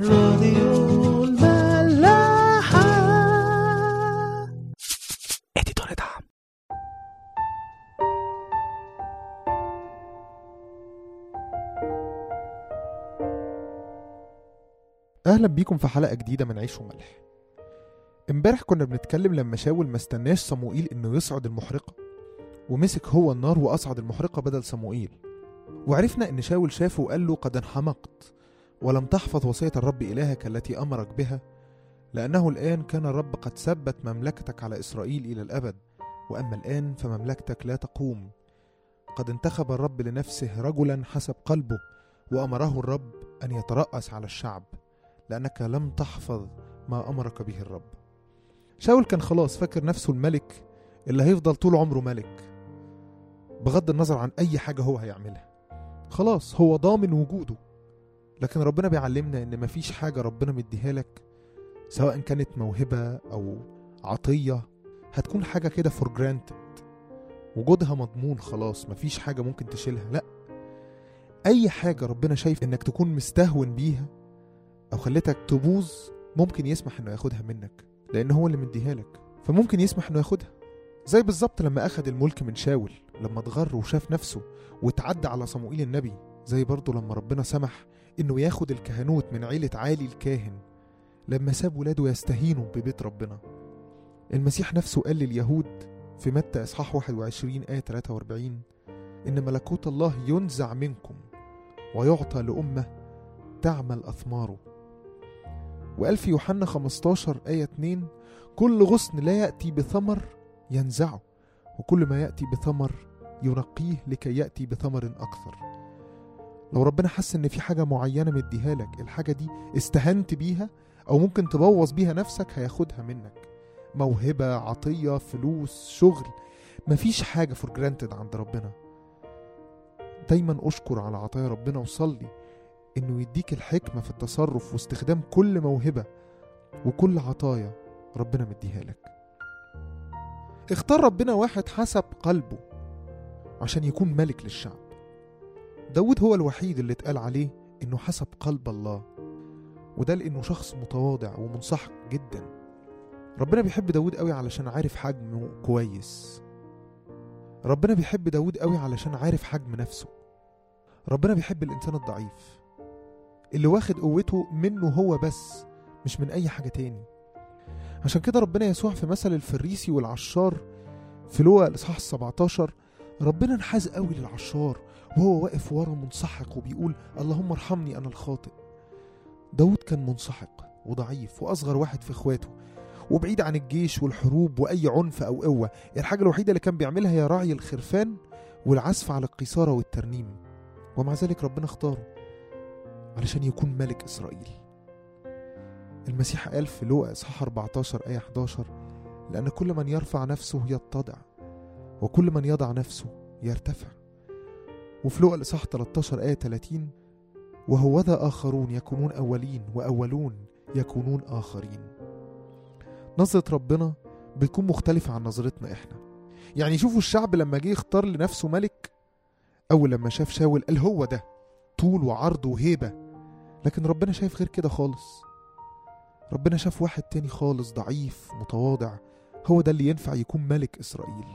[0.00, 2.80] راديو الملاحة.
[5.56, 6.22] اديتور دعم.
[15.26, 17.22] أهلا بيكم في حلقة جديدة من عيش وملح.
[18.30, 21.94] امبارح كنا بنتكلم لما شاول ما استناش صموئيل إنه يصعد المحرقة
[22.70, 25.18] ومسك هو النار وأصعد المحرقة بدل صموئيل.
[25.86, 28.34] وعرفنا إن شاول شافه وقال له قد انحمقت.
[28.82, 31.40] ولم تحفظ وصية الرب إلهك التي أمرك بها
[32.14, 35.74] لأنه الآن كان الرب قد ثبت مملكتك على إسرائيل إلى الأبد
[36.30, 38.30] وأما الآن فمملكتك لا تقوم.
[39.16, 41.78] قد انتخب الرب لنفسه رجلا حسب قلبه
[42.32, 44.62] وأمره الرب أن يترأس على الشعب
[45.30, 46.46] لأنك لم تحفظ
[46.88, 47.82] ما أمرك به الرب.
[48.78, 50.64] شاول كان خلاص فاكر نفسه الملك
[51.08, 52.44] اللي هيفضل طول عمره ملك
[53.64, 55.48] بغض النظر عن أي حاجة هو هيعملها.
[56.10, 57.56] خلاص هو ضامن وجوده.
[58.42, 61.22] لكن ربنا بيعلمنا إن مفيش حاجة ربنا مديها لك
[61.88, 63.56] سواء كانت موهبة أو
[64.04, 64.62] عطية
[65.14, 66.54] هتكون حاجة كده for granted
[67.56, 70.24] وجودها مضمون خلاص مفيش حاجة ممكن تشيلها لأ.
[71.46, 74.06] أي حاجة ربنا شايف إنك تكون مستهون بيها
[74.92, 75.92] أو خلتك تبوظ
[76.36, 79.20] ممكن يسمح إنه ياخدها منك لأن هو اللي مديها لك.
[79.44, 80.50] فممكن يسمح إنه ياخدها.
[81.06, 84.40] زي بالظبط لما أخد الملك من شاول لما اتغر وشاف نفسه
[84.82, 86.12] واتعدى على صموئيل النبي
[86.46, 87.86] زي برضه لما ربنا سمح
[88.20, 90.52] إنه ياخد الكهنوت من عيلة عالي الكاهن.
[91.28, 93.38] لما ساب ولاده يستهينوا ببيت ربنا.
[94.34, 95.66] المسيح نفسه قال لليهود
[96.18, 98.60] في متى إصحاح 21 آية 43
[99.28, 101.14] إن ملكوت الله ينزع منكم
[101.94, 102.86] ويعطى لأمة
[103.62, 104.56] تعمل أثماره.
[105.98, 108.06] وقال في يوحنا 15 آية 2
[108.56, 110.22] كل غصن لا يأتي بثمر
[110.70, 111.20] ينزعه
[111.78, 112.92] وكل ما يأتي بثمر
[113.42, 115.71] ينقيه لكي يأتي بثمر أكثر.
[116.72, 120.68] لو ربنا حس إن في حاجة معينة مديها لك الحاجة دي استهنت بيها
[121.08, 123.48] أو ممكن تبوظ بيها نفسك هياخدها منك.
[123.94, 126.26] موهبة عطية فلوس شغل
[126.88, 128.70] مفيش حاجة for granted عند ربنا.
[130.30, 132.26] دايما أشكر على عطايا ربنا وصلي
[132.96, 136.04] إنه يديك الحكمة في التصرف واستخدام كل موهبة
[136.86, 137.72] وكل عطايا
[138.16, 138.98] ربنا مديها لك.
[140.70, 142.58] اختار ربنا واحد حسب قلبه
[143.60, 144.91] عشان يكون ملك للشعب.
[145.94, 147.48] داود هو الوحيد اللي اتقال عليه
[147.82, 149.02] إنه حسب قلب الله
[149.96, 152.46] وده لإنه شخص متواضع ومنسحق جدا.
[153.40, 156.42] ربنا بيحب داود قوي علشان عارف حجمه كويس.
[157.64, 160.08] ربنا بيحب داود قوي علشان عارف حجم نفسه.
[161.08, 162.60] ربنا بيحب الإنسان الضعيف
[163.54, 165.66] اللي واخد قوته منه هو بس
[166.04, 167.04] مش من أي حاجة تاني.
[168.04, 170.60] عشان كده ربنا يسوع في مثل الفريسي والعشار
[171.28, 172.74] في لوقا الإصحاح 17
[173.22, 174.78] ربنا انحاز قوي للعشار
[175.16, 178.50] وهو واقف ورا منسحق وبيقول اللهم ارحمني أنا الخاطئ.
[179.52, 182.48] داود كان منسحق وضعيف وأصغر واحد في إخواته
[183.10, 187.52] وبعيد عن الجيش والحروب وأي عنف أو قوة الحاجة الوحيدة اللي كان بيعملها هي رعي
[187.52, 188.16] الخرفان
[188.66, 190.36] والعزف على القيثاره والترنيم
[190.96, 192.06] ومع ذلك ربنا اختاره
[193.16, 194.48] علشان يكون ملك إسرائيل.
[196.08, 198.66] المسيح قال في لوقا إصحاح 14 آية 11
[199.32, 201.14] لأن كل من يرفع نفسه يتضع
[202.02, 203.06] وكل من يضع نفسه
[203.42, 203.88] يرتفع.
[205.04, 206.88] وفي لوقا الإصحاح 13 آية 30
[207.68, 210.36] وهوذا آخرون يكونون أولين وأولون
[210.74, 211.80] يكونون آخرين.
[213.18, 213.92] نظرة ربنا
[214.36, 215.96] بتكون مختلفة عن نظرتنا إحنا.
[216.56, 218.90] يعني شوفوا الشعب لما جه يختار لنفسه ملك
[219.70, 221.24] أول لما شاف شاول قال هو ده
[221.78, 222.92] طول وعرض وهيبة.
[223.66, 225.22] لكن ربنا شايف غير كده خالص.
[226.32, 228.96] ربنا شاف واحد تاني خالص ضعيف متواضع
[229.46, 231.26] هو ده اللي ينفع يكون ملك إسرائيل.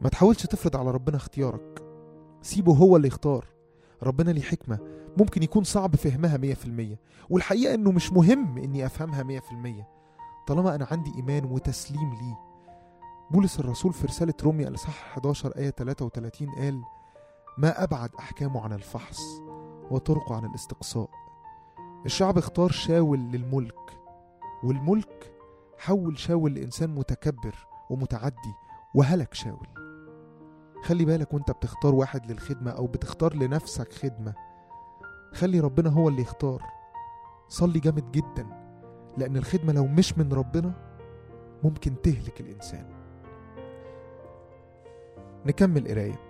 [0.00, 1.89] ما تحاولش تفرض على ربنا اختيارك.
[2.42, 3.44] سيبه هو اللي يختار.
[4.02, 4.78] ربنا ليه حكمة.
[5.16, 6.98] ممكن يكون صعب فهمها مية في المية.
[7.30, 9.88] والحقيقة إنه مش مهم إني أفهمها مية في المية.
[10.46, 12.38] طالما أنا عندي إيمان وتسليم ليه.
[13.30, 16.82] بولس الرسول في رسالة روميا الإصحاح 11 آية 33 قال
[17.58, 19.20] ما أبعد أحكامه عن الفحص
[19.90, 21.10] وطرقه عن الاستقصاء.
[22.06, 23.98] الشعب اختار شاول للملك
[24.64, 25.32] والملك
[25.78, 27.54] حول شاول لإنسان متكبر
[27.90, 28.54] ومتعدي
[28.94, 29.79] وهلك شاول.
[30.82, 34.34] خلي بالك وانت بتختار واحد للخدمة أو بتختار لنفسك خدمة.
[35.32, 36.62] خلي ربنا هو اللي يختار.
[37.48, 38.46] صلي جامد جدا
[39.18, 40.72] لأن الخدمة لو مش من ربنا
[41.64, 42.86] ممكن تهلك الإنسان.
[45.46, 46.20] نكمل قراية.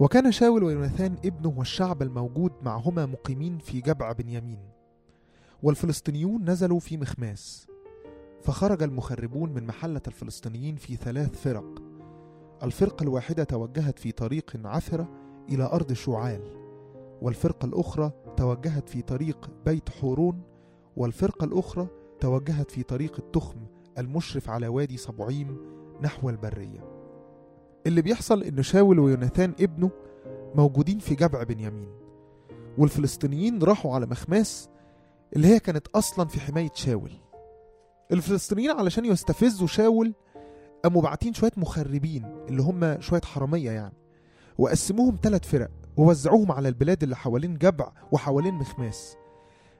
[0.00, 4.58] وكان شاول ويوناثان ابنه والشعب الموجود معهما مقيمين في جبع بنيامين.
[5.62, 7.66] والفلسطينيون نزلوا في مخماس
[8.42, 11.93] فخرج المخربون من محلة الفلسطينيين في ثلاث فرق.
[12.62, 15.08] الفرقة الواحدة توجهت في طريق عثرة
[15.48, 16.40] إلى أرض شعال
[17.22, 20.42] والفرقة الأخرى توجهت في طريق بيت حورون
[20.96, 21.86] والفرقة الأخرى
[22.20, 23.56] توجهت في طريق التخم
[23.98, 25.56] المشرف على وادي صبعيم
[26.02, 26.84] نحو البرية.
[27.86, 29.90] اللي بيحصل إن شاول ويوناثان ابنه
[30.54, 31.88] موجودين في جبع بنيامين
[32.78, 34.68] والفلسطينيين راحوا على مخماس
[35.36, 37.10] اللي هي كانت أصلا في حماية شاول.
[38.12, 40.14] الفلسطينيين علشان يستفزوا شاول
[40.84, 43.94] قاموا باعتين شوية مخربين اللي هم شوية حرامية يعني.
[44.58, 49.16] وقسموهم ثلاث فرق ووزعوهم على البلاد اللي حوالين جبع وحوالين مخماس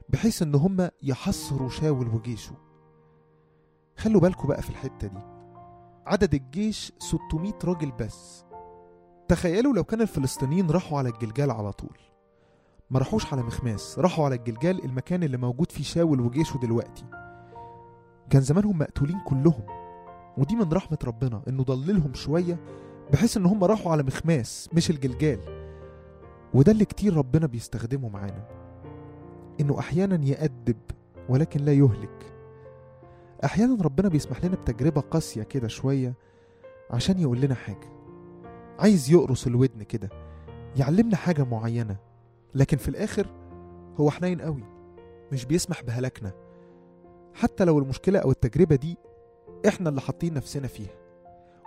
[0.09, 2.55] بحيث إن هم يحصروا شاول وجيشه.
[3.97, 5.19] خلوا بالكم بقى في الحتة دي.
[6.05, 8.45] عدد الجيش 600 راجل بس.
[9.27, 11.97] تخيلوا لو كان الفلسطينيين راحوا على الجلجال على طول.
[12.89, 17.05] ما راحوش على مخماس راحوا على الجلجال المكان اللي موجود فيه شاول وجيشه دلوقتي.
[18.29, 19.84] كان زمانهم مقتولين كلهم.
[20.37, 22.59] ودي من رحمة ربنا إنه ضللهم شوية
[23.13, 25.39] بحيث إن هم راحوا على مخماس مش الجلجال.
[26.53, 28.47] وده اللي كتير ربنا بيستخدمه معانا.
[29.59, 30.77] إنه أحيانا يأدب
[31.29, 32.33] ولكن لا يهلك.
[33.43, 36.13] أحيانا ربنا بيسمح لنا بتجربة قاسية كده شوية
[36.91, 37.89] عشان يقول لنا حاجة.
[38.79, 40.09] عايز يقرص الودن كده
[40.75, 41.97] يعلمنا حاجة معينة.
[42.55, 43.27] لكن في الآخر
[43.99, 44.63] هو حنين قوي
[45.31, 46.31] مش بيسمح بهلاكنا.
[47.33, 48.97] حتى لو المشكلة أو التجربة دي
[49.67, 50.91] إحنا اللي حاطين نفسنا فيها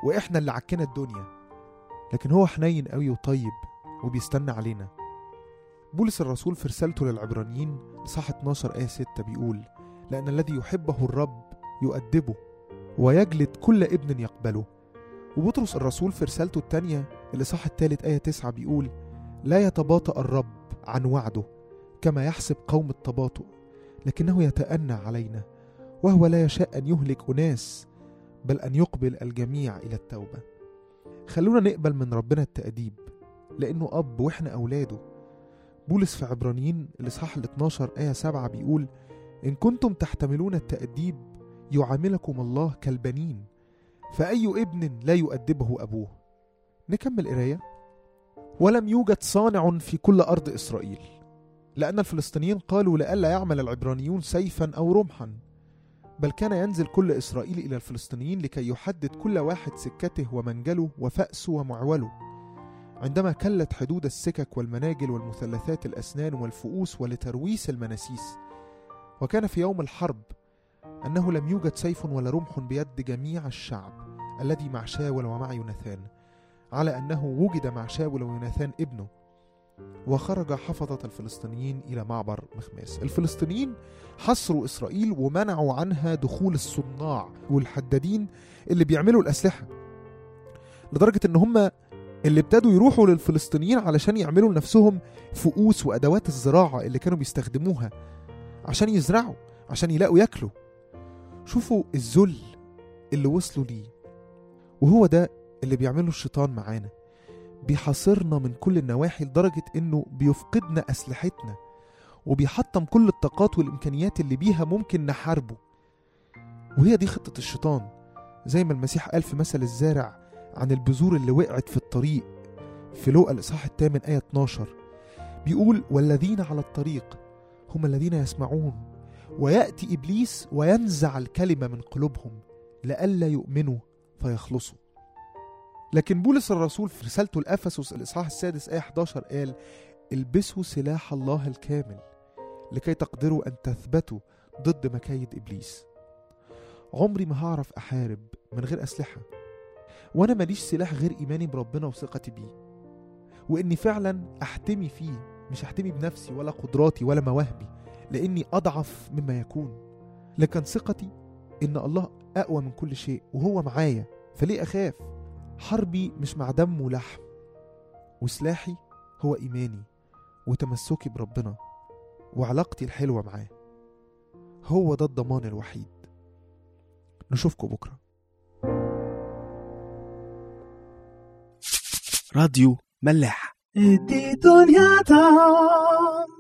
[0.05, 1.25] وإحنا اللي عكنا الدنيا.
[2.13, 3.53] لكن هو حنين قوي وطيب
[4.05, 4.89] وبيستنى علينا.
[5.95, 9.63] بولس الرسول في رسالته للعبرانيين صح 12 آية 6 بيقول
[10.11, 11.43] لأن الذي يحبه الرب
[11.83, 12.35] يؤدبه
[12.99, 14.65] ويجلد كل ابن يقبله.
[15.37, 17.05] وبطرس الرسول في رسالته الثانية
[17.35, 18.91] الإصحاح الثالث آية 9 بيقول
[19.45, 20.47] لا يتباطأ الرب
[20.87, 21.43] عن وعده
[22.03, 23.45] كما يحسب قوم التباطؤ
[24.07, 25.43] لكنه يتأنى علينا
[26.03, 27.87] وهو لا يشاء أن يهلك أناس
[28.49, 30.41] بل أن يقبل الجميع إلى التوبة.
[31.29, 32.95] خلونا نقبل من ربنا التأديب
[33.59, 34.99] لأنه أب وإحنا أولاده.
[35.89, 38.89] بولس في عبرانيين الإصحاح ال 12 آية 7 بيقول
[39.45, 41.17] إن كنتم تحتملون التأديب
[41.73, 43.45] يعاملكم الله كالبنين
[44.15, 46.09] فأي ابن لا يؤدبه أبوه.
[46.89, 47.61] نكمل قراية.
[48.61, 51.01] ولم يوجد صانع في كل أرض إسرائيل
[51.77, 55.33] لأن الفلسطينيين قالوا لئلا يعمل العبرانيون سيفا أو رمحا
[56.19, 62.11] بل كان ينزل كل إسرائيل إلى الفلسطينيين لكي يحدد كل واحد سكته ومنجله وفأسه ومعوله.
[63.03, 68.39] عندما كلت حدود السكك والمناجل والمثلثات الأسنان والفؤوس ولترويس المناسيس
[69.21, 70.23] وكان في يوم الحرب
[71.07, 73.93] أنه لم يوجد سيف ولا رمح بيد جميع الشعب
[74.41, 75.99] الذي مع شاول ومع يوناثان
[76.73, 79.07] على أنه وجد مع شاول ويوناثان ابنه.
[80.07, 82.99] وخرج حفظة الفلسطينيين إلى معبر مخماس.
[83.03, 83.75] الفلسطينيين
[84.19, 88.27] حصروا إسرائيل ومنعوا عنها دخول الصناع والحدادين
[88.71, 89.67] اللي بيعملوا الأسلحة
[90.93, 91.71] لدرجة إن هم
[92.25, 94.99] اللي ابتدوا يروحوا للفلسطينيين علشان يعملوا لنفسهم
[95.35, 97.91] فؤوس وأدوات الزراعة اللي كانوا بيستخدموها
[98.65, 99.35] عشان يزرعوا
[99.71, 100.51] عشان يلاقوا ياكلوا.
[101.45, 102.37] شوفوا الذل
[103.13, 103.85] اللي وصلوا ليه
[104.81, 105.31] وهو ده
[105.65, 106.89] اللي بيعمله الشيطان معانا.
[107.67, 111.57] بيحاصرنا من كل النواحي لدرجة إنه بيفقدنا أسلحتنا
[112.27, 115.57] وبيحطم كل الطاقات والإمكانيات اللي بيها ممكن نحاربه.
[116.79, 117.89] وهي دي خطة الشيطان.
[118.47, 120.19] زي ما المسيح قال في مثل الزارع
[120.57, 122.25] عن البذور اللي وقعت في الطريق
[122.95, 124.69] في لوقا الإصحاح الثامن آية 12
[125.47, 127.19] بيقول والذين على الطريق
[127.75, 128.73] هم الذين يسمعون
[129.39, 132.33] ويأتي إبليس وينزع الكلمة من قلوبهم
[132.85, 133.79] لئلا يؤمنوا
[134.21, 134.79] فيخلصوا.
[135.93, 139.55] لكن بولس الرسول في رسالته لأفسس الإصحاح السادس آية 11 قال
[140.13, 141.99] البسوا سلاح الله الكامل
[142.73, 144.19] لكي تقدروا أن تثبتوا
[144.63, 145.85] ضد مكايد إبليس.
[146.95, 148.19] عمري ما هعرف أحارب
[148.53, 149.21] من غير أسلحة
[150.15, 152.69] وأنا ماليش سلاح غير إيماني بربنا وثقتي بيه
[153.49, 157.67] وإني فعلا أحتمي فيه مش أحتمي بنفسي ولا قدراتي ولا مواهبي
[158.11, 159.89] لإني أضعف مما يكون.
[160.39, 161.09] لكن ثقتي
[161.63, 164.05] إن الله أقوى من كل شيء وهو معايا
[164.35, 164.95] فليه أخاف؟
[165.59, 167.23] حربي مش مع دم ولحم.
[168.21, 168.77] وسلاحي
[169.21, 169.83] هو إيماني
[170.47, 171.57] وتمسكي بربنا
[172.33, 173.49] وعلاقتي الحلوة معاه.
[174.65, 175.89] هو ده الضمان الوحيد.
[177.31, 177.99] نشوفكم بكرة.
[182.37, 183.57] راديو ملاح.
[183.75, 186.38] دي دنيا تعم